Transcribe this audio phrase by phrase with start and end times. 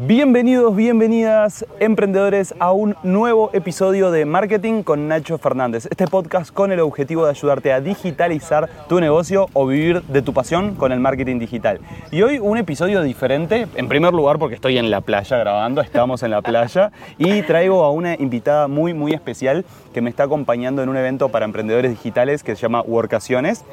[0.00, 5.86] Bienvenidos, bienvenidas, emprendedores, a un nuevo episodio de Marketing con Nacho Fernández.
[5.90, 10.32] Este podcast con el objetivo de ayudarte a digitalizar tu negocio o vivir de tu
[10.32, 11.80] pasión con el marketing digital.
[12.12, 16.22] Y hoy un episodio diferente, en primer lugar porque estoy en la playa grabando, estamos
[16.22, 20.80] en la playa, y traigo a una invitada muy, muy especial que me está acompañando
[20.80, 23.64] en un evento para emprendedores digitales que se llama Workaciones.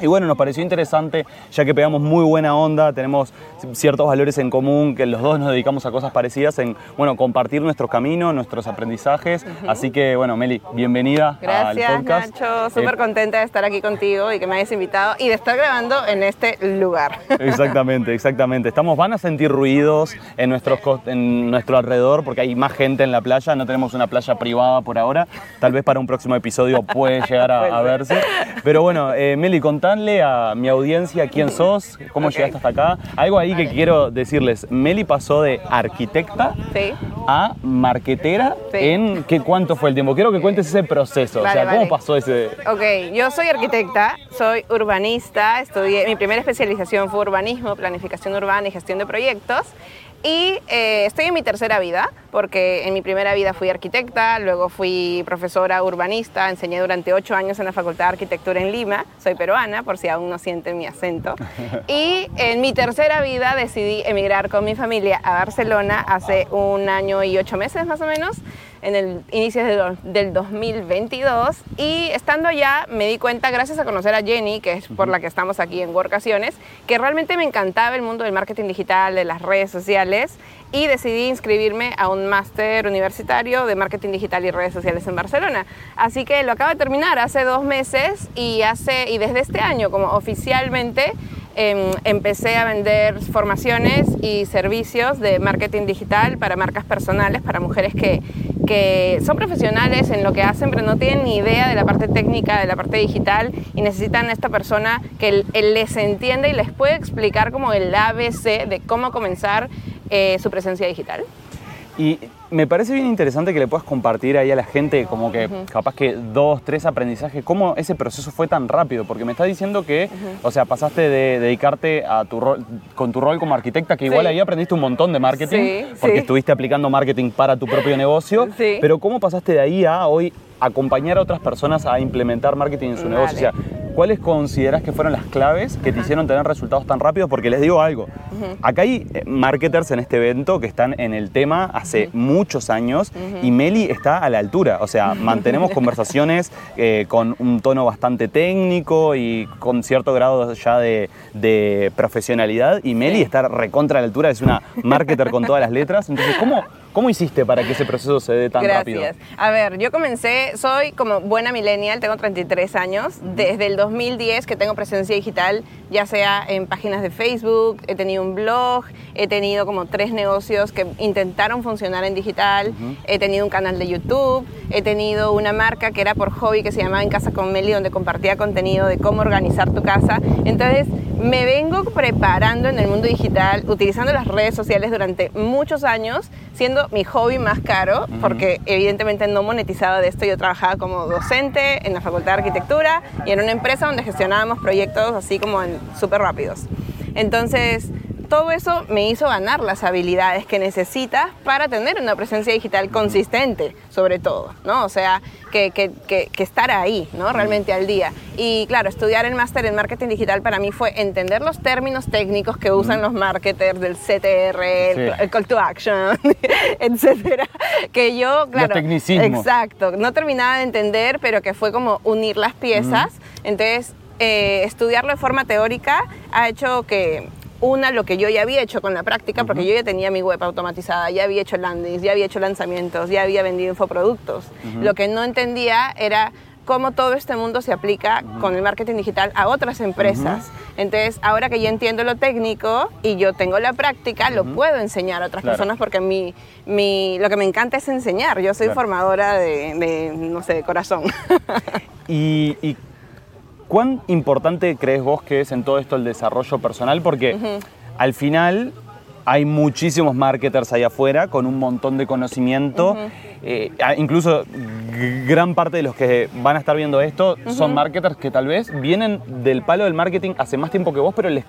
[0.00, 3.32] Y bueno, nos pareció interesante, ya que pegamos muy buena onda, tenemos
[3.72, 7.62] ciertos valores en común, que los dos nos dedicamos a cosas parecidas, en bueno, compartir
[7.62, 9.46] nuestro camino, nuestros aprendizajes.
[9.66, 12.40] Así que, bueno, Meli, bienvenida Gracias, al podcast.
[12.40, 15.34] Nacho, súper Eh, contenta de estar aquí contigo y que me hayas invitado y de
[15.34, 17.18] estar grabando en este lugar.
[17.38, 18.68] Exactamente, exactamente.
[18.68, 23.12] Estamos, van a sentir ruidos en, nuestros, en nuestro alrededor porque hay más gente en
[23.12, 25.26] la playa, no tenemos una playa privada por ahora,
[25.60, 28.20] tal vez para un próximo episodio puede llegar a, a verse.
[28.62, 32.34] Pero bueno, eh, Meli, contadle a mi audiencia quién sos, cómo Ok.
[32.34, 32.98] llegaste hasta acá.
[33.16, 36.92] Algo ahí que quiero decirles, Meli pasó de arquitecta Sí.
[37.28, 38.78] a marquetera Sí.
[38.80, 40.14] en ¿qué, cuánto fue el tiempo.
[40.16, 41.90] Quiero que cuentes ese proceso, Vale, o sea, ¿cómo vale.
[41.90, 42.48] pasó ese...?
[42.68, 48.72] Ok, yo soy arquitecta, soy urbanista, estudié, mi primera especialización fue urbanismo, planificación urbana y
[48.72, 49.62] gestión de proyectos.
[50.26, 54.68] Y eh, estoy en mi tercera vida, porque en mi primera vida fui arquitecta, luego
[54.68, 59.36] fui profesora urbanista, enseñé durante ocho años en la Facultad de Arquitectura en Lima, soy
[59.36, 61.36] peruana, por si aún no sienten mi acento.
[61.86, 67.22] Y en mi tercera vida decidí emigrar con mi familia a Barcelona hace un año
[67.22, 68.38] y ocho meses más o menos
[68.86, 74.14] en el inicio de del 2022 y estando allá me di cuenta, gracias a conocer
[74.14, 76.54] a Jenny, que es por la que estamos aquí en Workaciones,
[76.86, 80.38] que realmente me encantaba el mundo del marketing digital, de las redes sociales
[80.70, 85.66] y decidí inscribirme a un máster universitario de marketing digital y redes sociales en Barcelona.
[85.96, 89.90] Así que lo acabo de terminar hace dos meses y, hace, y desde este año
[89.90, 91.12] como oficialmente
[91.56, 97.94] em, empecé a vender formaciones y servicios de marketing digital para marcas personales, para mujeres
[97.94, 98.22] que,
[98.66, 102.08] que son profesionales en lo que hacen, pero no tienen ni idea de la parte
[102.08, 106.70] técnica, de la parte digital y necesitan a esta persona que les entienda y les
[106.70, 109.70] puede explicar como el ABC de cómo comenzar
[110.10, 111.24] eh, su presencia digital.
[112.50, 115.94] Me parece bien interesante que le puedas compartir ahí a la gente como que capaz
[115.94, 120.08] que dos, tres aprendizajes, cómo ese proceso fue tan rápido, porque me estás diciendo que,
[120.42, 122.64] o sea, pasaste de dedicarte a tu rol,
[122.94, 126.16] con tu rol como arquitecta, que igual ahí aprendiste un montón de marketing, Sí, porque
[126.16, 126.20] sí.
[126.20, 128.78] estuviste aplicando marketing para tu propio negocio, Sí.
[128.80, 132.98] pero cómo pasaste de ahí a hoy acompañar a otras personas a implementar marketing en
[132.98, 133.52] su negocio, o sea,
[133.96, 137.30] ¿Cuáles consideras que fueron las claves que te hicieron tener resultados tan rápidos?
[137.30, 138.08] Porque les digo algo,
[138.60, 143.12] acá hay eh, marketers en este evento que están en el tema hace muchos años
[143.42, 144.78] y Meli está a la altura.
[144.80, 150.78] O sea, mantenemos conversaciones eh, con un tono bastante técnico y con cierto grado ya
[150.78, 153.22] de, de profesionalidad y Meli Sí.
[153.22, 156.08] está recontra a la altura, es una marketer con todas las letras.
[156.10, 156.62] Entonces, ¿cómo,
[156.96, 159.02] cómo hiciste para que ese proceso se dé tan rápido?
[159.02, 159.22] Gracias.
[159.36, 163.18] A ver, yo comencé, soy como buena millennial, tengo 33 años.
[163.20, 168.22] Desde el 2010 que tengo presencia digital, ya sea en páginas de Facebook, he tenido
[168.22, 172.72] un blog, he tenido como tres negocios que intentaron funcionar en digital,
[173.04, 176.72] he tenido un canal de YouTube, he tenido una marca que era por hobby que
[176.72, 180.18] se llamaba En Casa con Meli, donde compartía contenido de cómo organizar tu casa.
[180.46, 180.86] Entonces,
[181.18, 186.88] me vengo preparando en el mundo digital, utilizando las redes sociales durante muchos años, siendo
[186.90, 190.24] mi hobby más caro, porque evidentemente no monetizaba de esto.
[190.24, 194.58] Yo trabajaba como docente en la Facultad de Arquitectura y en una empresa donde gestionábamos
[194.60, 195.60] proyectos así como
[195.98, 196.62] súper rápidos.
[197.14, 197.90] Entonces,
[198.26, 203.74] todo eso me hizo ganar las habilidades que necesitas para tener una presencia digital consistente,
[203.90, 204.84] sobre todo, ¿no?
[204.84, 205.22] O sea,
[205.52, 207.32] que, que- que- que estar ahí, ¿no?
[207.32, 208.12] Realmente al día.
[208.36, 212.56] Y claro, estudiar el máster en marketing digital para mí fue entender los términos técnicos
[212.58, 215.16] que usan los marketers del CTR, el, Sí.
[215.22, 216.18] el call to action,
[216.80, 217.48] etcétera,
[217.92, 219.40] que yo, claro, tecnicismos.
[219.40, 223.12] exacto, no terminaba de entender, pero que fue como unir las piezas.
[223.44, 227.28] Entonces, eh, estudiarlo de forma teórica ha hecho que
[227.60, 230.22] una, lo que yo ya había hecho con la práctica, porque yo ya tenía mi
[230.22, 234.44] web automatizada, ya había hecho landings, ya había hecho lanzamientos, ya había vendido infoproductos.
[234.80, 236.32] Lo que no entendía era
[236.66, 240.50] cómo todo este mundo se aplica con el marketing digital a otras empresas.
[240.76, 245.22] Entonces, ahora que ya entiendo lo técnico y yo tengo la práctica, lo puedo enseñar
[245.22, 245.56] a otras Claro.
[245.56, 246.34] personas porque mi,
[246.66, 248.40] mi, lo que me encanta es enseñar.
[248.40, 248.80] Yo soy Claro.
[248.80, 251.04] formadora de, de, no sé, de corazón.
[252.08, 252.76] ¿Y, y
[253.76, 257.02] cuán importante crees vos que es en todo esto el desarrollo personal?
[257.02, 257.36] Porque
[257.98, 258.72] al final
[259.26, 262.96] hay muchísimos marketers ahí afuera con un montón de conocimiento.
[263.42, 264.44] Eh, incluso
[265.28, 268.72] gran parte de los que van a estar viendo esto son marketers que tal vez
[268.80, 271.44] vienen del palo del marketing hace más tiempo que vos, pero les,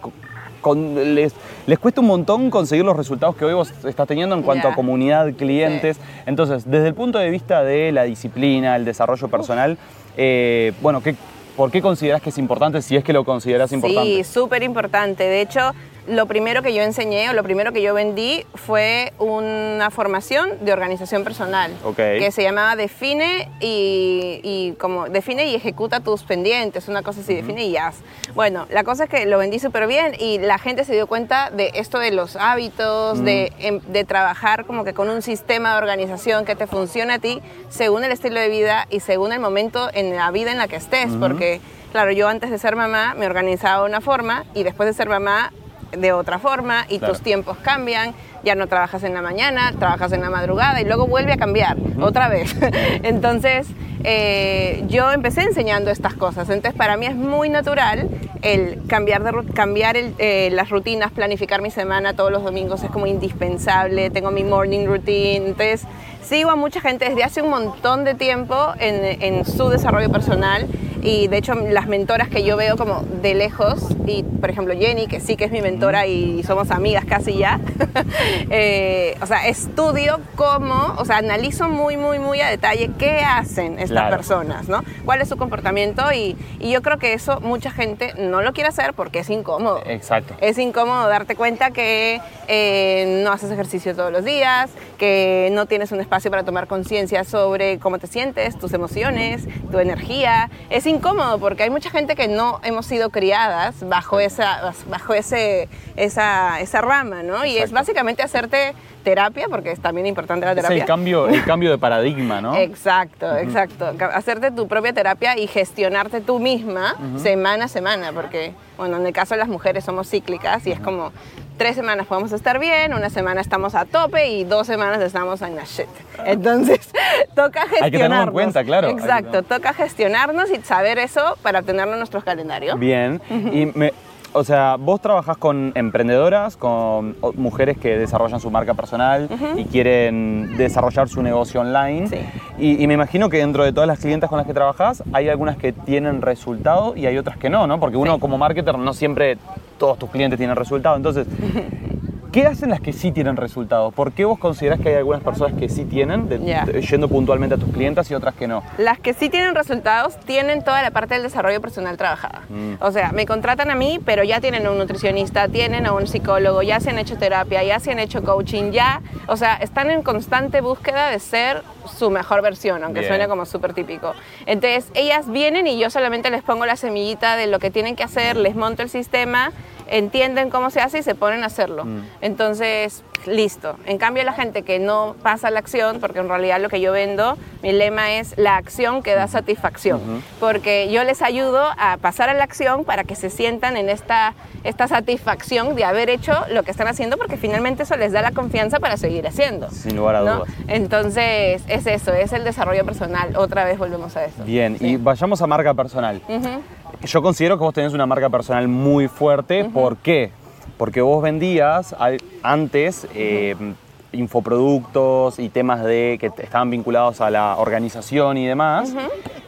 [0.60, 1.34] con- les,
[1.66, 4.76] les cuesta un montón conseguir los resultados que hoy vos estás teniendo en cuanto a
[4.76, 5.98] comunidad, clientes.
[6.26, 9.78] Entonces, desde el punto de vista de la disciplina, el desarrollo personal,
[10.18, 11.16] eh, bueno, ¿qué,
[11.58, 14.24] ¿por qué consideras que es importante si es que lo consideras importante?
[14.24, 15.24] Sí, súper importante.
[15.24, 15.74] De hecho,
[16.08, 20.72] lo primero que yo enseñé o lo primero que yo vendí fue una formación de
[20.72, 21.96] organización personal Ok.
[21.98, 27.36] que se llamaba Define y, y como define y ejecuta tus pendientes, una cosa así,
[27.36, 27.98] define y haz.
[28.36, 31.50] Bueno, la cosa es que lo vendí súper bien y la gente se dio cuenta
[31.52, 35.78] de esto de los hábitos, de, em- de trabajar como que con un sistema de
[35.80, 39.90] organización que te funcione a ti según el estilo de vida y según el momento
[39.94, 41.60] en la vida en la que estés, porque
[41.92, 45.10] claro, yo antes de ser mamá me organizaba de una forma y después de ser
[45.10, 45.52] mamá
[45.92, 47.14] de otra forma y Claro.
[47.14, 48.14] tus tiempos cambian,
[48.44, 51.78] ya no trabajas en la mañana, trabajas en la madrugada y luego vuelve a cambiar
[52.00, 52.56] otra vez.
[53.04, 53.68] Entonces,
[54.04, 58.08] eh, yo empecé enseñando estas cosas, entonces para mí es muy natural
[58.44, 62.92] el cambiar, de, cambiar el, eh, las rutinas, planificar mi semana todos los domingos es
[62.92, 65.82] como indispensable, tengo mi morning routine, entonces
[66.22, 70.68] sigo a mucha gente desde hace un montón de tiempo en, en su desarrollo personal
[71.02, 75.08] y de hecho las mentoras que yo veo como de lejos, y por ejemplo Jenny,
[75.08, 77.60] que sí que es mi mentora y somos amigas casi ya,
[78.50, 83.74] eh, o sea, estudio cómo, o sea, analizo muy, muy, muy a detalle qué hacen
[83.74, 84.16] estas Claro.
[84.16, 84.84] personas, ¿no?
[85.06, 86.04] ¿Cuál es su comportamiento?
[86.14, 89.82] Y, y yo creo que eso mucha gente no lo quiere hacer porque es incómodo.
[89.86, 90.36] Exacto.
[90.40, 95.92] Es incómodo darte cuenta que eh, no haces ejercicio todos los días, que no tienes
[95.92, 100.50] un espacio para tomar conciencia sobre cómo te sientes, tus emociones, tu energía.
[100.70, 105.68] Es incómodo porque hay mucha gente que no hemos sido criadas bajo esa, bajo ese,
[105.96, 107.46] esa, esa rama, ¿no?
[107.46, 110.78] Y es básicamente hacerte terapia, porque es también importante la Es terapia.
[110.78, 112.56] el cambio, el cambio de paradigma, ¿no?
[112.56, 113.94] Exacto, exacto.
[114.14, 119.14] Hacerte tu propia terapia y gestionarte tú misma semana a semana, porque, bueno, en el
[119.14, 121.12] caso de las mujeres somos cíclicas y es como
[121.58, 125.56] tres semanas podemos estar bien, una semana estamos a tope y dos semanas estamos en
[125.56, 125.88] la shit.
[126.26, 126.80] Entonces,
[127.36, 127.82] toca gestionarnos.
[127.84, 128.90] Hay que tenerlo en cuenta, claro.
[128.90, 132.76] Exacto, toca gestionarnos y saber eso para tenerlo en nuestro calendario.
[132.78, 133.22] Bien.
[133.30, 133.94] Y me-
[134.34, 140.56] o sea, vos trabajás con emprendedoras, con mujeres que desarrollan su marca personal y quieren
[140.58, 142.08] desarrollar su negocio online.
[142.08, 142.18] Sí.
[142.60, 145.30] Y, y me imagino que dentro de todas las clientes con las que trabajás, hay
[145.30, 147.80] algunas que tienen resultado y hay otras que no, ¿no?
[147.80, 148.20] Porque uno Sí.
[148.22, 149.38] como marketer no siempre
[149.78, 150.96] todos tus clientes tienen resultado.
[150.96, 151.28] Entonces,
[152.38, 153.90] ¿qué hacen las que sí tienen resultado?
[153.90, 157.56] ¿Por qué vos considerás que hay algunas personas que sí tienen, de- de- yendo puntualmente
[157.56, 158.62] a tus clientes y otras que no?
[158.78, 162.44] Las que sí tienen resultados tienen toda la parte del desarrollo personal trabajada.
[162.50, 162.74] Mm.
[162.80, 166.06] O sea, me contratan a mí, pero ya tienen a un nutricionista, tienen a un
[166.06, 169.90] psicólogo, ya se han hecho terapia, ya se han hecho coaching, ya, o sea, están
[169.90, 171.64] en constante búsqueda de ser
[171.98, 173.14] su mejor versión, aunque Bien.
[173.14, 174.14] suene como súper típico.
[174.46, 178.04] Entonces, ellas vienen y yo solamente les pongo la semillita de lo que tienen que
[178.04, 179.52] hacer, les monto el sistema,
[179.90, 181.86] entienden cómo se hace y se ponen a hacerlo.
[181.86, 182.02] Mm.
[182.22, 183.76] Entonces, listo.
[183.86, 186.92] En cambio, la gente que no pasa la acción, porque en realidad lo que yo
[186.92, 190.00] vendo, mi lema es la acción que da satisfacción.
[190.40, 194.34] Porque yo les ayudo a pasar a la acción para que se sientan en esta,
[194.64, 198.32] esta satisfacción de haber hecho lo que están haciendo, porque finalmente eso les da la
[198.32, 199.70] confianza para seguir haciendo.
[199.72, 200.36] Sin lugar a ¿no?
[200.38, 200.50] dudas.
[200.68, 203.36] Entonces, es eso, es el desarrollo personal.
[203.36, 204.44] Otra vez volvemos a eso.
[204.44, 204.88] Bien, Sí.
[204.90, 206.22] y vayamos a marca personal.
[206.28, 206.62] Ujú.
[207.04, 209.66] Yo considero que vos tenés una marca personal muy fuerte.
[209.66, 210.32] ¿Por qué?
[210.78, 213.56] Porque vos vendías al- antes eh,
[214.12, 218.94] infoproductos y temas de que estaban vinculados a la organización y demás.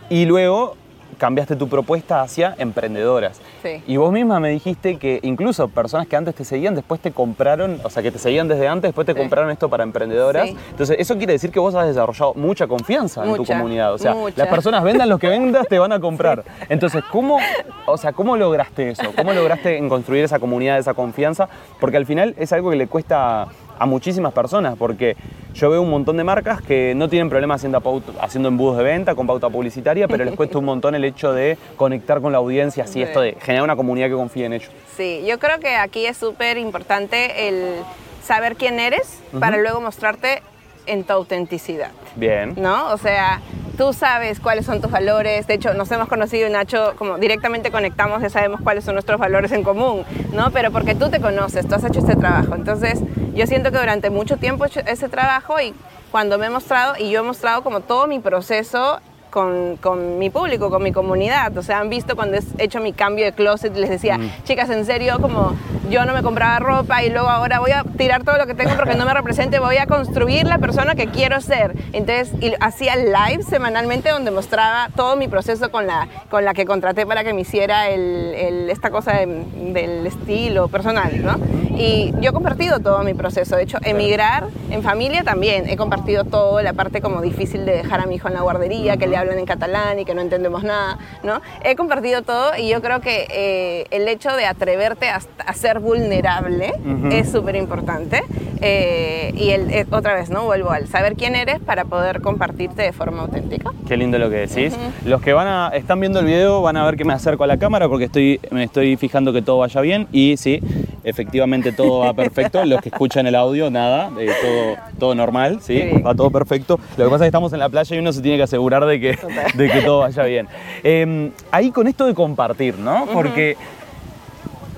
[0.09, 0.75] Y luego
[1.19, 3.39] cambiaste tu propuesta hacia emprendedoras.
[3.61, 3.83] Sí.
[3.85, 7.79] Y vos misma me dijiste que incluso personas que antes te seguían, después te compraron,
[7.83, 9.19] o sea, que te seguían desde antes, después te Sí.
[9.19, 10.49] compraron esto para emprendedoras.
[10.49, 10.57] Sí.
[10.71, 13.93] Entonces, eso quiere decir que vos has desarrollado mucha confianza en tu comunidad.
[13.93, 14.37] O sea, mucha.
[14.37, 16.43] las personas vendan lo que vendas, te van a comprar.
[16.69, 17.37] Entonces, ¿cómo,
[17.85, 19.11] o sea, ¿cómo lograste eso?
[19.15, 21.49] ¿Cómo lograste en construir esa comunidad, esa confianza?
[21.79, 23.47] Porque al final es algo que le cuesta
[23.79, 25.15] a muchísimas personas, porque
[25.53, 28.83] yo veo un montón de marcas que no tienen problema haciendo, pauta- haciendo embudos de
[28.83, 32.37] venta con pauta publicitaria, pero les cuesta un montón el hecho de conectar con la
[32.39, 33.01] audiencia, así Sí.
[33.03, 34.69] esto de generar una comunidad que confíe en ellos.
[34.97, 37.75] Sí, yo creo que aquí es súper importante el
[38.23, 40.41] saber quién eres para luego mostrarte
[40.85, 41.91] en tu autenticidad.
[42.15, 42.53] Bien.
[42.57, 42.91] ¿no?
[42.93, 43.39] O sea,
[43.79, 45.47] tú sabes cuáles son tus valores.
[45.47, 49.17] De hecho, nos hemos conocido y Nacho, como directamente conectamos, ya sabemos cuáles son nuestros
[49.17, 50.51] valores en común, ¿no?
[50.51, 52.55] Pero porque tú te conoces, tú has hecho este trabajo.
[52.55, 52.99] Entonces,
[53.33, 55.73] yo siento que durante mucho tiempo he hecho ese trabajo y
[56.11, 60.29] cuando me he mostrado, y yo he mostrado como todo mi proceso con, con mi
[60.29, 61.55] público, con mi comunidad.
[61.57, 64.85] O sea, han visto cuando he hecho mi cambio de closet, les decía, chicas, en
[64.85, 65.53] serio, como
[65.89, 68.75] yo no me compraba ropa y luego ahora voy a tirar todo lo que tengo
[68.75, 71.75] porque no me represente, voy a construir la persona que quiero ser.
[71.93, 76.65] Entonces y hacía live semanalmente donde mostraba todo mi proceso con la, con la que
[76.65, 81.37] contraté para que me hiciera el, esta cosa del estilo personal, ¿no?
[81.77, 83.55] Y yo he compartido todo mi proceso.
[83.55, 85.69] De hecho, emigrar en familia también.
[85.69, 88.97] He compartido todo, la parte como difícil de dejar a mi hijo en la guardería,
[88.97, 91.41] que le hablan en catalán y que no entendemos nada, ¿no?
[91.63, 95.21] He compartido todo y yo creo que eh, el hecho de atreverte a,
[95.53, 96.73] ser vulnerable
[97.11, 98.23] es súper importante.
[98.61, 100.43] Eh, y el, eh, otra vez, ¿no?
[100.43, 103.71] Vuelvo al saber quién eres para poder compartirte de forma auténtica.
[103.87, 104.77] Qué lindo lo que decís.
[105.05, 107.47] Los que van a, están viendo el video van a ver que me acerco a
[107.47, 110.59] la cámara porque estoy, me estoy fijando que todo vaya bien y sí,
[111.03, 112.63] efectivamente todo va perfecto.
[112.65, 115.81] Los que escuchan el audio, nada, eh, todo, todo normal, ¿sí?
[116.05, 116.79] Va todo perfecto.
[116.97, 118.85] Lo que pasa es que estamos en la playa y uno se tiene que asegurar
[118.85, 119.17] de que,
[119.55, 120.47] de que todo vaya bien.
[120.83, 123.07] Em, ahí con esto de compartir, ¿no?
[123.13, 123.57] Porque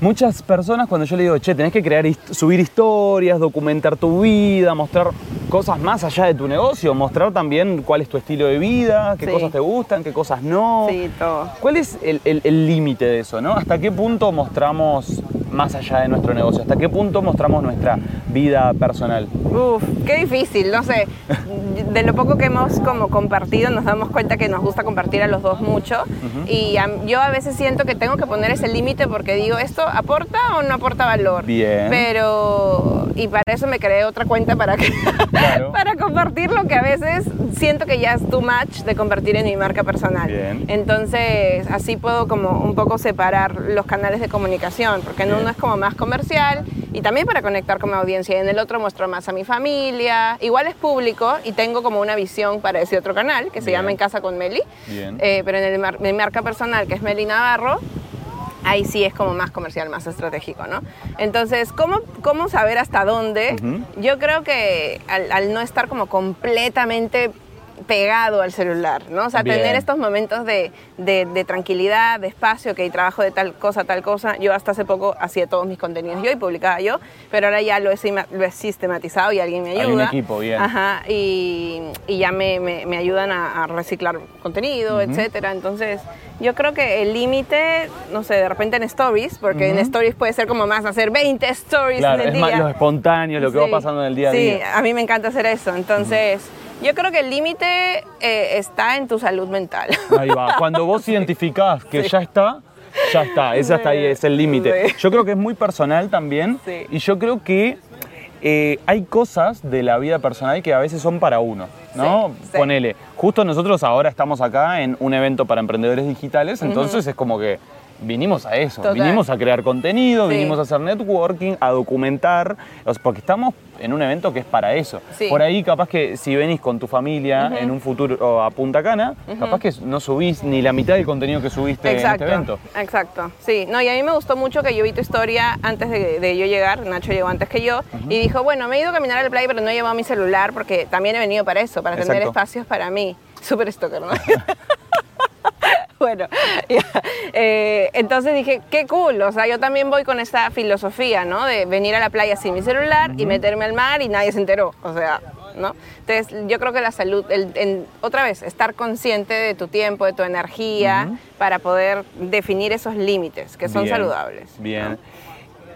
[0.01, 4.75] muchas personas cuando yo le digo, che, tenés que crear, subir historias, documentar tu vida,
[4.75, 5.11] mostrar
[5.47, 9.27] cosas más allá de tu negocio, mostrar también cuál es tu estilo de vida, qué
[9.27, 10.87] cosas te gustan, qué cosas no.
[10.89, 11.49] Sí, todo.
[11.61, 13.53] ¿Cuál es el límite de eso, no?
[13.53, 16.61] ¿Hasta qué punto mostramos más allá de nuestro negocio?
[16.61, 19.27] ¿Hasta qué punto mostramos nuestra vida personal?
[19.45, 21.07] Uf, qué difícil, no sé.
[21.93, 25.27] De lo poco que hemos como compartido nos damos cuenta que nos gusta compartir a
[25.27, 26.03] los dos mucho
[26.47, 30.57] y yo a veces siento que tengo que poner ese límite porque digo, ¿esto aporta
[30.57, 31.45] o no aporta valor?
[31.45, 31.87] Bien.
[31.89, 34.91] Pero, y para eso me creé otra cuenta para, que,
[35.71, 37.25] para compartir lo que a veces
[37.57, 40.27] siento que ya es too much de compartir en mi marca personal.
[40.27, 40.65] Bien.
[40.67, 45.57] Entonces, así puedo como un poco separar los canales de comunicación, porque en uno es
[45.57, 48.39] como más comercial y también para conectar con mi audiencia.
[48.39, 50.37] En el otro muestro más a mi familia.
[50.41, 53.91] Igual es público y tengo como una visión para ese otro canal que se llama
[53.91, 54.61] En Casa con Meli.
[54.87, 57.79] Eh, pero en el, mi marca personal, que es Meli Navarro,
[58.63, 60.81] ahí sí es como más comercial, más estratégico, ¿no?
[61.17, 63.55] Entonces, ¿cómo, cómo saber hasta dónde?
[63.97, 67.31] Yo creo que al, al, no estar como completamente
[67.87, 69.25] pegado al celular, ¿no?
[69.25, 73.53] O sea, tener estos momentos de, de, tranquilidad, de espacio, que hay trabajo de tal
[73.53, 74.37] cosa, tal cosa.
[74.37, 77.79] Yo hasta hace poco hacía todos mis contenidos yo y publicaba yo, pero ahora ya
[77.79, 77.95] lo he,
[78.31, 79.83] lo he sistematizado y alguien me ayuda.
[79.83, 80.61] Hay un equipo, bien.
[80.61, 85.51] Ajá, y, y ya me, me, ayudan a, reciclar contenido, etcétera.
[85.51, 86.01] Entonces,
[86.39, 90.33] yo creo que el límite, no sé, de repente en stories, porque en stories puede
[90.33, 92.41] ser como más hacer 20 stories en el es día.
[92.41, 94.57] Más lo espontáneo, lo que va pasando en el día a día.
[94.57, 95.75] Sí, a mí me encanta hacer eso.
[95.75, 96.41] Entonces,
[96.81, 99.89] yo creo que el límite eh, está en tu salud mental.
[100.17, 100.55] Ahí va.
[100.57, 102.59] Cuando vos identificás que ya está,
[103.13, 103.55] ya está.
[103.55, 104.95] Ese hasta ahí es el límite.
[104.97, 106.59] Yo creo que es muy personal también.
[106.89, 107.77] Y yo creo que
[108.41, 112.31] eh, hay cosas de la vida personal que a veces son para uno, ¿no?
[112.55, 112.95] Ponele.
[113.15, 117.59] Justo nosotros ahora estamos acá en un evento para emprendedores digitales, entonces es como que
[118.01, 122.57] vinimos a eso, vinimos a crear contenido, vinimos a hacer networking, a documentar,
[123.03, 125.01] porque estamos en un evento que es para eso.
[125.29, 129.15] Por ahí capaz que si venís con tu familia en un futuro a Punta Cana,
[129.39, 132.59] capaz que no subís ni la mitad del contenido que subiste en este evento.
[132.75, 133.65] Exacto, sí.
[133.67, 136.45] No, y a mí me gustó mucho que yo vi tu historia antes de, yo
[136.45, 139.29] llegar, Nacho llegó antes que yo, y dijo, bueno, me he ido a caminar al
[139.29, 142.23] playa, pero no he llevado mi celular porque también he venido para eso, para tener
[142.23, 143.15] espacios para mí.
[143.41, 144.09] Súper stalker, ¿no?
[146.01, 146.25] bueno,
[147.33, 151.45] eh, entonces dije, qué cool, o sea, yo también voy con esa filosofía, ¿no?
[151.45, 154.39] De venir a la playa sin mi celular y meterme al mar y nadie se
[154.39, 155.21] enteró, o sea,
[155.55, 155.75] ¿no?
[155.99, 160.13] Entonces yo creo que la salud, el, otra vez, estar consciente de tu tiempo, de
[160.13, 164.49] tu energía, para poder definir esos límites que son saludables.
[164.57, 164.97] Bien.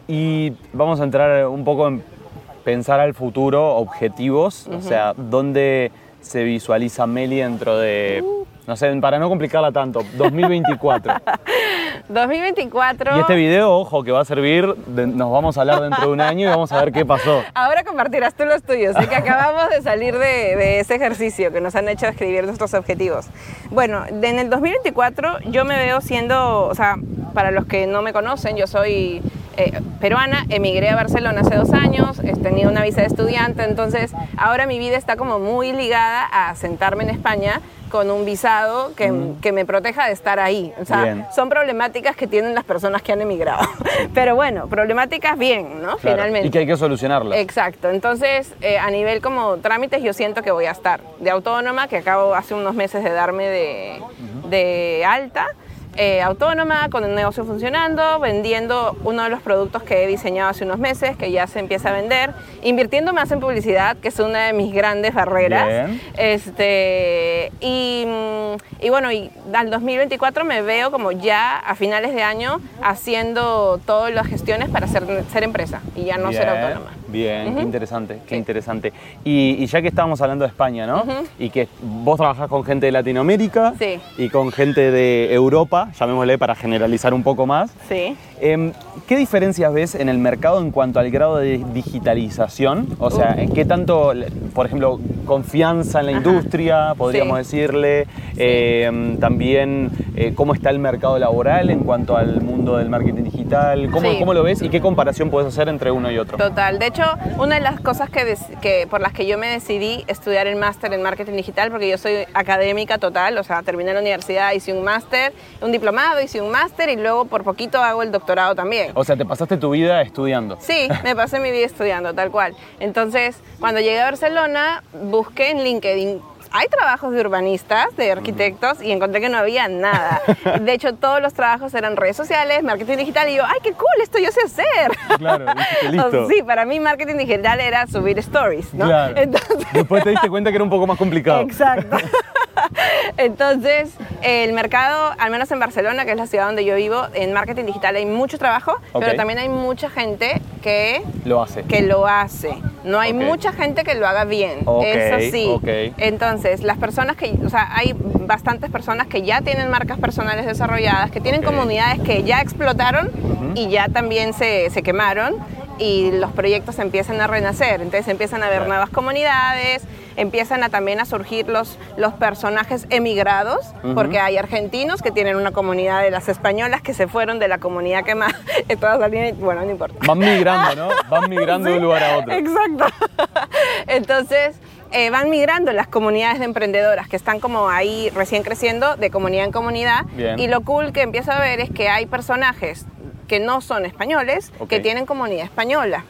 [0.08, 2.03] Y vamos a entrar un poco en
[2.63, 5.91] pensar al futuro, objetivos, o sea, ¿dónde
[6.22, 8.24] se visualiza Meli dentro de...
[8.67, 11.13] No sé, para no complicarla tanto, 2024.
[12.07, 13.12] 2024.
[13.15, 16.22] Y este video, ojo, que va a servir, nos vamos a hablar dentro de un
[16.22, 17.43] año y vamos a ver qué pasó.
[17.53, 21.62] Ahora compartirás tú los tuyos, así que acabamos de salir de, de, ese ejercicio que
[21.62, 23.27] nos han hecho escribir nuestros objetivos.
[23.69, 26.98] Bueno, en el 2024 yo me veo siendo, o sea,
[27.34, 29.22] para los que no me conocen, yo soy
[29.57, 34.12] eh, peruana, emigré a Barcelona hace dos años, he tenido una visa de estudiante, entonces
[34.38, 39.12] ahora mi vida está como muy ligada a sentarme en España con un visado que,
[39.12, 39.39] mm.
[39.39, 40.74] que me proteja de estar ahí.
[40.81, 43.65] O sea, son problemáticas que tienen las personas que han emigrado.
[44.13, 45.97] Pero bueno, problemáticas bien, ¿no?
[45.97, 46.47] Finalmente.
[46.47, 47.38] Y que hay que solucionarlas.
[47.38, 47.89] Exacto.
[47.89, 51.97] Entonces, eh, a nivel como trámites, yo siento que voy a estar de autónoma, que
[51.97, 54.01] acabo hace unos meses de darme de,
[54.50, 55.47] de alta
[55.97, 60.63] eh, autónoma, con el negocio funcionando, vendiendo uno de los productos que he diseñado hace
[60.65, 62.31] unos meses, que ya se empieza a vender,
[62.63, 65.67] invirtiendo más en publicidad, que es una de mis grandes barreras.
[65.67, 66.01] Bien.
[66.17, 68.05] Este, y,
[68.81, 74.13] y bueno, y al 2024 me veo como ya a finales de año haciendo todas
[74.13, 76.49] las gestiones para ser, ser empresa y ya no ser
[77.07, 78.35] Bien, qué interesante, qué Sí.
[78.35, 78.93] interesante.
[79.24, 81.03] Y, y ya que estábamos hablando de España, ¿no?
[81.39, 84.00] Y que vos trabajás con gente de Latinoamérica Sí.
[84.17, 87.71] y con gente de Europa, llamémosle para generalizar un poco más.
[87.88, 88.15] Sí.
[88.41, 88.74] Em,
[89.07, 92.88] ¿Qué diferencias ves en el mercado en cuanto al grado de digitalización?
[93.00, 94.13] O sea, ¿en qué tanto,
[94.53, 96.27] por ejemplo, confianza en la Ajá.
[96.27, 97.57] industria, podríamos Sí.
[97.57, 98.07] decirle?
[98.38, 103.89] Em, también, eh, ¿cómo está el mercado laboral en cuanto al mundo del marketing digital?
[103.91, 104.17] ¿Cómo, Sí.
[104.19, 106.38] cómo lo ves y qué comparación puedes hacer entre uno y otro?
[106.38, 106.79] Total.
[106.79, 110.55] De hecho, una de las cosas que, por las que yo me decidí estudiar el
[110.55, 114.71] máster en marketing digital, porque yo soy académica total, o sea, terminé la universidad, hice
[114.71, 118.91] un máster, un diplomado, hice un máster y luego por poquito hago el doctorado también.
[118.93, 120.57] O sea, te pasaste tu vida estudiando.
[120.61, 122.55] Sí, me pasé mi vida estudiando, tal cual.
[122.79, 126.21] Entonces, cuando llegué a Barcelona, busqué en LinkedIn.
[126.57, 130.21] Hay trabajos de urbanistas, de arquitectos, y encontré que no había nada.
[130.62, 134.01] De hecho, todos los trabajos eran redes sociales, marketing digital, y yo, ¡ay, qué cool!
[134.01, 135.17] Esto yo sé hacer.
[135.17, 135.45] Claro,
[135.91, 136.27] listo.
[136.29, 138.85] Sí, para mí marketing digital era subir stories, ¿no?
[138.85, 139.17] Claro.
[139.17, 141.41] Entonces, Después te diste cuenta que era un poco más complicado.
[141.41, 141.97] Exacto.
[143.17, 147.33] Entonces, el mercado, al menos en Barcelona, que es la ciudad donde yo vivo, en
[147.33, 151.63] marketing digital hay mucho trabajo, pero también hay mucha gente que, Lo hace.
[151.63, 152.57] que lo hace.
[152.86, 154.60] No hay mucha gente que lo haga bien.
[154.84, 155.50] Eso sí.
[155.98, 161.12] Entonces, las personas que, o sea, hay bastantes personas que ya tienen marcas personales desarrolladas,
[161.12, 163.12] que tienen comunidades que ya explotaron
[163.56, 165.36] y ya también se, se quemaron
[165.77, 167.82] y los proyectos empiezan a renacer.
[167.82, 169.84] Entonces empiezan a haber nuevas comunidades,
[170.15, 175.51] empiezan a también a surgir los, los personajes emigrados, porque hay argentinos que tienen una
[175.51, 178.34] comunidad de las españolas que se fueron de la comunidad que más
[178.79, 179.98] todas salían, bueno, no importa.
[180.05, 180.89] Van migrando, ¿no?
[181.10, 182.34] Van migrando de un lugar a otro.
[182.34, 182.86] Exacto.
[183.88, 184.55] Entonces,
[184.91, 189.46] eh, van migrando las comunidades de emprendedoras que están como ahí recién creciendo de comunidad
[189.46, 190.05] en comunidad.
[190.13, 190.39] Bien.
[190.39, 192.86] Y lo cool que empiezo a ver es que hay personajes
[193.27, 194.70] que no son españoles, Ok.
[194.70, 196.03] que tienen comunidad española.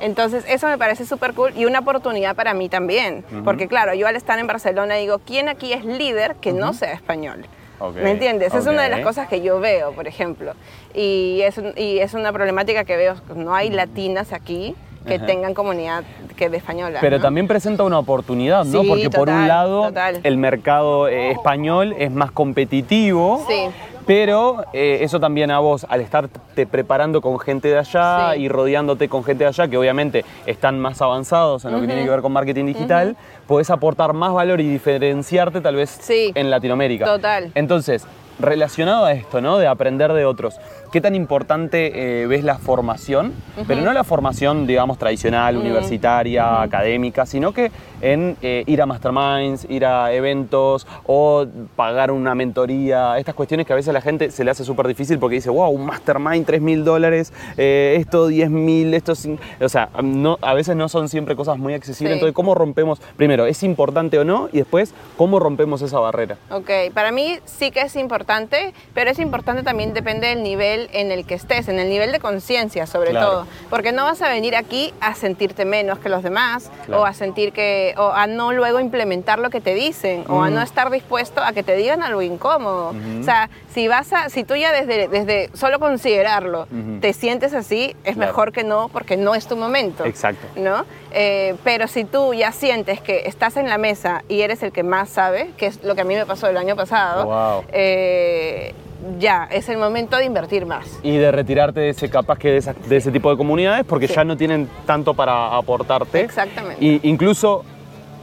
[0.00, 3.24] Entonces, eso me parece súper cool y una oportunidad para mí también.
[3.44, 6.92] Porque, claro, yo al estar en Barcelona digo, ¿quién aquí es líder que no sea
[6.92, 7.46] español?
[7.80, 8.54] Ok, ¿Me entiendes?
[8.54, 10.52] Es una de las cosas que yo veo, por ejemplo.
[10.94, 13.14] Y es, y es una problemática que veo.
[13.34, 14.74] No hay latinas aquí
[15.06, 15.26] que Ajá.
[15.26, 16.04] tengan comunidad
[16.36, 16.98] que de española.
[17.00, 17.22] Pero ¿no?
[17.22, 18.82] también presenta una oportunidad, ¿no?
[18.82, 20.20] Sí, Porque por un lado total.
[20.22, 23.68] el mercado eh, español es más competitivo, Sí.
[24.08, 28.40] Pero eh, eso también a vos, al estarte preparando con gente de allá Sí.
[28.40, 32.04] y rodeándote con gente de allá, que obviamente están más avanzados en lo que tiene
[32.04, 33.16] que ver con marketing digital,
[33.46, 36.32] podés aportar más valor y diferenciarte tal vez Sí.
[36.34, 37.04] en Latinoamérica.
[37.04, 37.52] Total.
[37.54, 38.06] Entonces,
[38.40, 39.58] relacionado a esto, ¿no?
[39.58, 40.54] De aprender de otros,
[40.90, 43.32] ¿qué tan importante eh, ves la formación?
[43.66, 47.70] Pero no la formación, digamos, tradicional, universitaria, académica, sino que
[48.00, 53.72] en eh, ir a masterminds, ir a eventos o pagar una mentoría, estas cuestiones que
[53.72, 56.46] a veces a la gente se le hace súper difícil porque dice, wow, un mastermind,
[56.46, 59.14] 3 mil dólares, eh, esto 10 mil, esto...
[59.14, 59.38] cin-".
[59.60, 62.12] O sea, no, a veces no son siempre cosas muy accesibles.
[62.12, 62.14] Sí.
[62.14, 63.00] Entonces, ¿cómo rompemos?
[63.16, 64.48] Primero, ¿es importante o no?
[64.52, 66.36] Y después, ¿cómo rompemos esa barrera?
[66.50, 71.10] Ok, para mí sí que es importante, pero es importante también depende del nivel en
[71.10, 73.26] el que estés, en el nivel de conciencia sobre Claro.
[73.30, 77.02] todo, porque no vas a venir aquí a sentirte menos que los demás Claro.
[77.02, 80.50] o a sentir que o a no luego implementar lo que te dicen o a
[80.50, 80.54] Mm.
[80.54, 82.94] no estar dispuesto a que te digan algo incómodo.
[83.20, 86.66] O sea, si vas a si tú ya desde desde solo considerarlo
[87.00, 88.30] te sientes así, es Claro.
[88.32, 90.04] mejor que no porque no es tu momento.
[90.04, 90.46] Exacto.
[90.56, 90.84] ¿no?
[91.12, 94.82] Eh, pero si tú ya sientes que estás en la mesa y eres el que
[94.82, 97.64] más sabe, que es lo que a mí me pasó el año pasado, Wow.
[97.72, 98.74] eh,
[99.18, 100.86] ya es el momento de invertir más.
[101.02, 104.08] y de retirarte de ese capaz que de, esa- de ese tipo de comunidades porque
[104.08, 104.14] Sí.
[104.14, 106.20] ya no tienen tanto para aportarte.
[106.22, 106.84] Exactamente.
[106.84, 107.64] Y incluso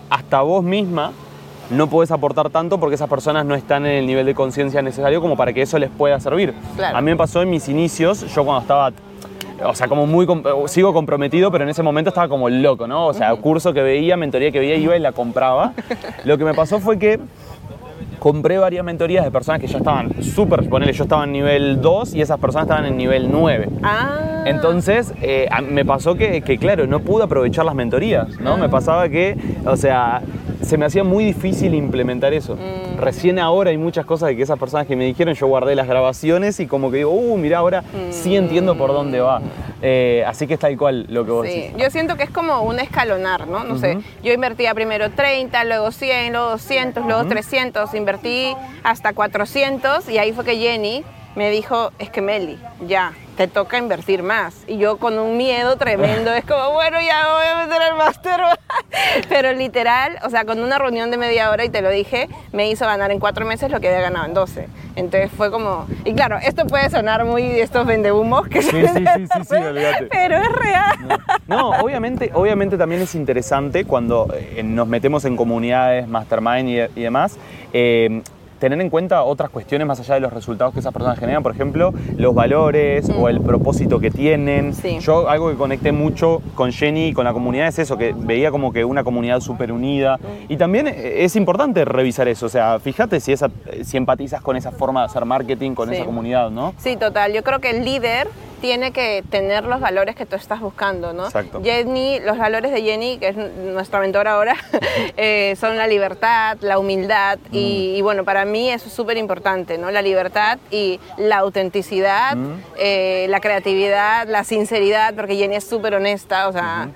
[0.10, 1.12] hasta vos misma
[1.70, 5.20] no podés aportar tanto porque esas personas no están en el nivel de conciencia necesario
[5.22, 6.54] como para que eso les pueda servir.
[6.76, 6.98] Claro.
[6.98, 8.92] A mí me pasó en mis inicios, yo cuando estaba
[9.64, 10.28] o sea, como muy,
[10.68, 13.08] sigo comprometido, pero en ese momento estaba como loco, ¿no?
[13.08, 15.72] O sea, curso que veía, mentoría que veía, iba y la compraba.
[16.26, 17.20] Lo que me pasó fue que
[18.26, 22.16] compré varias mentorías de personas que ya estaban súper, ponele, yo estaba en nivel 2
[22.16, 23.70] y esas personas estaban en nivel 9.
[23.84, 28.54] Ah, Entonces, eh, me pasó que, que, claro, no pude aprovechar las mentorías, ¿no?
[28.54, 28.58] Ah.
[28.58, 30.24] Me pasaba que, o sea,
[30.66, 32.56] se me hacía muy difícil implementar eso.
[32.56, 32.98] Mm.
[32.98, 35.88] Recién ahora hay muchas cosas de que esas personas que me dijeron, yo guardé las
[35.88, 39.42] grabaciones y como que digo, uh, mira, ahora sí entiendo por dónde va.
[39.82, 41.78] Eh, así que es tal cual lo que vos Sí, decís.
[41.78, 43.64] yo siento que es como un escalonar, ¿no?
[43.64, 50.10] No sé, yo invertía primero 30, luego 100, luego 200, luego 300, invertí hasta 400
[50.10, 51.04] y ahí fue que Jenny
[51.36, 54.64] me dijo, es que Meli, ya, te toca invertir más.
[54.68, 58.42] Y yo con un miedo tremendo, es como, bueno, ya voy a meter al máster.
[59.30, 62.70] Pero literal, o sea, con una reunión de media hora, y te lo dije, me
[62.70, 64.68] hizo ganar en cuatro meses lo que había ganado en 12.
[64.96, 68.88] Entonces fue como, y claro, esto puede sonar muy de estos vendehumos que Sí, sí,
[68.88, 69.56] sí, sí, sí,
[70.10, 71.20] pero es real.
[71.48, 77.04] No, obviamente, obviamente también es interesante cuando eh, nos metemos en comunidades, mastermind y, y
[77.04, 77.38] demás,
[77.74, 78.22] eh,
[78.60, 81.52] tener en cuenta otras cuestiones más allá de los resultados que esas personas generan, por
[81.54, 84.74] ejemplo, los valores o el propósito que tienen.
[84.74, 85.00] Sí.
[85.00, 88.52] Yo algo que conecté mucho con Jenny y con la comunidad es eso, que veía
[88.52, 90.20] como que una comunidad súper unida.
[90.48, 93.50] Y también eh, es importante revisar eso, o sea, fíjate si, esa,
[93.84, 95.96] si empatizas con esa forma de hacer marketing, con Sí.
[95.96, 96.74] esa comunidad, ¿no?
[96.78, 97.34] Sí, total.
[97.34, 98.28] Yo creo que el líder
[98.62, 101.26] tiene que tener los valores que tú estás buscando, ¿no?
[101.26, 101.62] Exacto.
[101.64, 104.56] Jenny, los valores de Jenny, que es nuestra mentora ahora,
[105.18, 107.56] eh, son la libertad, la humildad Mm.
[107.56, 109.92] y, y bueno, para mí eso es súper importante, ¿no?
[109.92, 112.54] La libertad y la autenticidad, Mm.
[112.78, 116.90] eh, la creatividad, la sinceridad, porque Jenny es súper honesta, o sea...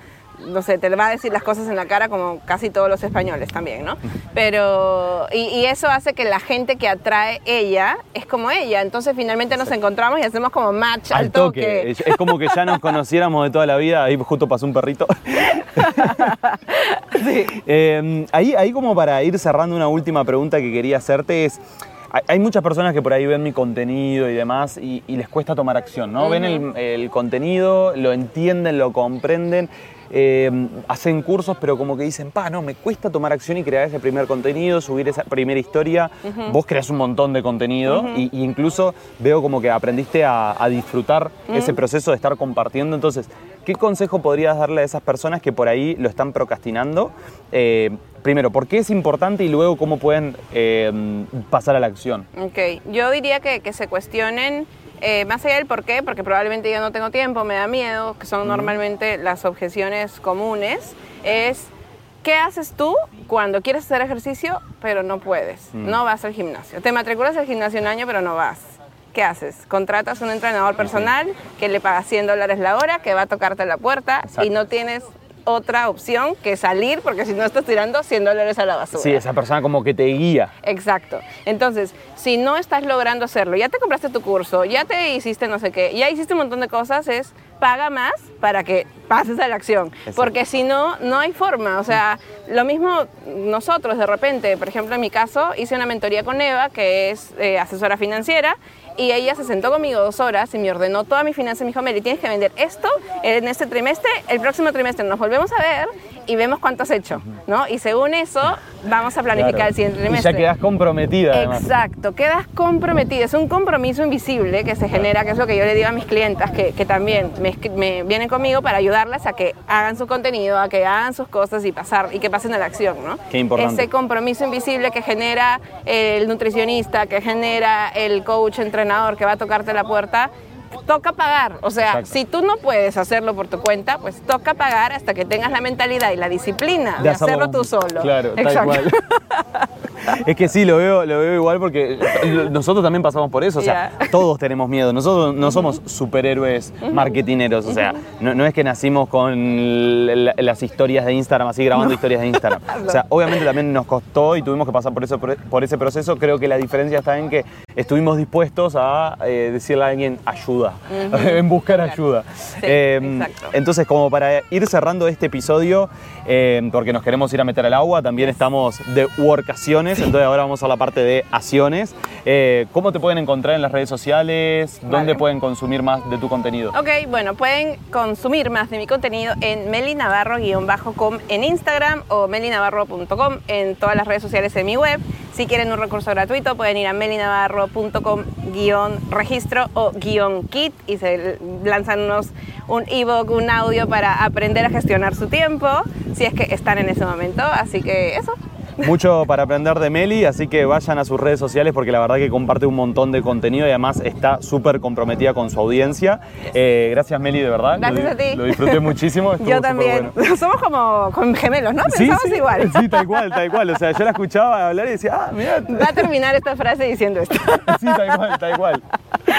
[0.47, 3.03] No sé, te va a decir las cosas en la cara como casi todos los
[3.03, 3.97] españoles también, ¿no?
[4.33, 8.81] Pero, y, y eso hace que la gente que atrae ella es como ella.
[8.81, 11.91] Entonces finalmente nos encontramos y hacemos como match al, Al toque.
[11.91, 14.03] Es, es como que ya nos conociéramos de toda la vida.
[14.03, 15.05] Ahí justo pasó un perrito.
[17.67, 21.59] Eh, ahí, ahí como para ir cerrando una última pregunta que quería hacerte es,
[22.27, 25.55] hay- muchas personas que por ahí ven mi contenido y demás y, y les cuesta
[25.55, 26.29] tomar acción, ¿no?
[26.29, 29.69] Ven el, el contenido, lo entienden, lo comprenden,
[30.11, 30.51] eh,
[30.87, 33.99] hacen cursos, pero como que dicen, pa, no, me cuesta tomar acción y crear ese
[33.99, 36.09] primer contenido, subir esa primera historia.
[36.51, 40.69] Vos creas un montón de contenido y, y incluso veo como que aprendiste a, a
[40.69, 42.95] disfrutar ese proceso de estar compartiendo.
[42.95, 43.29] Entonces,
[43.65, 47.11] ¿qué consejo podrías darle a esas personas que por ahí lo están procrastinando?
[47.51, 47.91] Eh,
[48.21, 50.91] primero, ¿por qué es importante y luego cómo pueden eh,
[51.49, 52.25] pasar a la acción?
[52.37, 54.67] Ok, yo diría que, que se cuestionen
[55.01, 58.17] eh, más allá del por qué, porque probablemente yo no tengo tiempo, me da miedo,
[58.19, 61.65] que son normalmente las objeciones comunes, es
[62.23, 62.95] ¿qué haces tú
[63.27, 65.73] cuando quieres hacer ejercicio pero no puedes?
[65.73, 66.81] No vas al gimnasio.
[66.81, 68.59] Te matriculas al gimnasio un año pero no vas.
[69.13, 69.55] ¿Qué haces?
[69.67, 73.65] Contratas un entrenador personal que le paga 100 dólares la hora, que va a tocarte
[73.65, 74.51] la puerta y Exacto.
[74.53, 75.03] no tienes
[75.45, 79.01] otra opción que salir porque si no estás tirando 100 dólares a la basura.
[79.01, 80.51] Sí, esa persona como que te guía.
[80.63, 81.19] Exacto.
[81.45, 85.59] Entonces, si no estás logrando hacerlo, ya te compraste tu curso, ya te hiciste no
[85.59, 89.47] sé qué, ya hiciste un montón de cosas, es paga más para que pases a
[89.47, 89.87] la acción.
[89.87, 90.15] Exacto.
[90.15, 91.79] Porque si no, no hay forma.
[91.79, 96.23] O sea, lo mismo nosotros de repente, por ejemplo, en mi caso, hice una mentoría
[96.23, 98.55] con Eva, que es eh, asesora financiera,
[98.97, 101.69] y ella se sentó conmigo dos horas y me ordenó toda mi finanza y me
[101.69, 102.89] dijo, Meli, tienes que vender esto
[103.23, 105.87] en este trimestre, el próximo trimestre nos volvemos a ver
[106.29, 107.67] y vemos cuánto has hecho, ¿no?
[107.67, 108.39] Y según eso,
[108.87, 109.69] vamos a planificar Claro.
[109.69, 110.31] el siguiente Y trimestre.
[110.31, 111.61] ya quedas comprometida además.
[111.63, 113.25] Exacto, quedas comprometida.
[113.25, 115.91] Es un compromiso invisible que se genera, que es lo que yo le digo a
[115.91, 120.05] mis clientas, que, que también me, me vienen conmigo para ayudarlas a que hagan su
[120.07, 123.17] contenido, a que hagan sus cosas y pasar y que pasen a la acción, ¿no?
[123.31, 123.73] Qué importante.
[123.73, 129.37] Ese compromiso invisible que genera el nutricionista, que genera el coach entrenador que va a
[129.37, 130.29] tocarte la puerta.
[130.85, 132.09] Toca pagar, o sea, Exacto.
[132.11, 135.61] si tú no puedes hacerlo por tu cuenta, pues toca pagar hasta que tengas la
[135.61, 138.01] mentalidad y la disciplina de, hacerlo tú solo.
[138.01, 138.69] Claro, tal Exacto.
[138.69, 138.91] cual.
[140.25, 141.97] Es que sí, lo veo, lo veo igual porque
[142.51, 147.65] nosotros también pasamos por eso, o sea, todos tenemos miedo, nosotros no somos superhéroes marketineros,
[147.65, 151.93] o sea, no, no es que nacimos con la- las historias de Instagram, así grabando
[151.93, 155.19] historias de Instagram, o sea, obviamente también nos costó y tuvimos que pasar por, eso,
[155.19, 157.45] por, ese proceso, creo que la diferencia está en que
[157.75, 160.73] estuvimos dispuestos a eh, decirle a alguien ayuda,
[161.13, 162.23] en buscar ayuda.
[162.61, 163.47] Em, exacto.
[163.53, 165.89] entonces, como para ir cerrando este episodio,
[166.25, 170.43] eh, porque nos queremos ir a meter al agua, también estamos de workaciones, entonces ahora
[170.43, 171.95] vamos a la parte de acciones.
[172.25, 174.79] Eh, ¿Cómo te pueden encontrar en las redes sociales?
[174.81, 175.15] ¿Dónde Vale.
[175.15, 176.71] pueden consumir más de tu contenido?
[176.71, 183.75] Ok, bueno, pueden consumir más de mi contenido en melinavarro-com en Instagram o melinavarro.com en
[183.75, 184.99] todas las redes sociales de mi web.
[185.33, 192.01] Si quieren un recurso gratuito, pueden ir a melinavarro.com-registro o guion kit y se lanzan
[192.01, 192.27] unos,
[192.67, 195.67] un ebook, un audio para aprender a gestionar su tiempo,
[196.13, 197.41] si es que están en ese momento.
[197.43, 198.33] Así que eso.
[198.85, 202.15] Mucho para aprender de Meli, así que vayan a sus redes sociales porque la verdad
[202.15, 206.19] que comparte un montón de contenido y además está súper comprometida con su audiencia.
[206.53, 207.77] Eh, gracias Meli, de verdad.
[207.79, 208.35] Gracias lo, a ti.
[208.35, 209.35] Lo disfruté muchísimo.
[209.45, 210.11] Yo también.
[210.13, 210.35] bueno.
[210.37, 211.83] Somos como con gemelos, ¿no?
[211.89, 212.71] Sí, Pensamos sí, igual.
[212.79, 213.69] Sí, tal cual, tal cual.
[213.69, 215.59] O sea, yo la escuchaba hablar y decía, ah, mira.
[215.61, 217.35] Va a terminar esta frase diciendo esto.
[217.79, 218.83] Sí, tal cual, tal cual.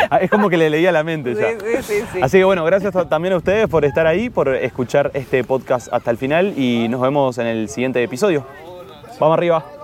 [0.09, 1.51] Ah, Es como que le leía la mente ya.
[1.51, 2.21] Sí, sí, sí, sí.
[2.23, 6.11] Así que bueno, gracias también a ustedes por estar ahí, por escuchar este podcast hasta
[6.11, 8.45] el final y nos vemos en el siguiente episodio.
[9.21, 9.80] Vamos arriba.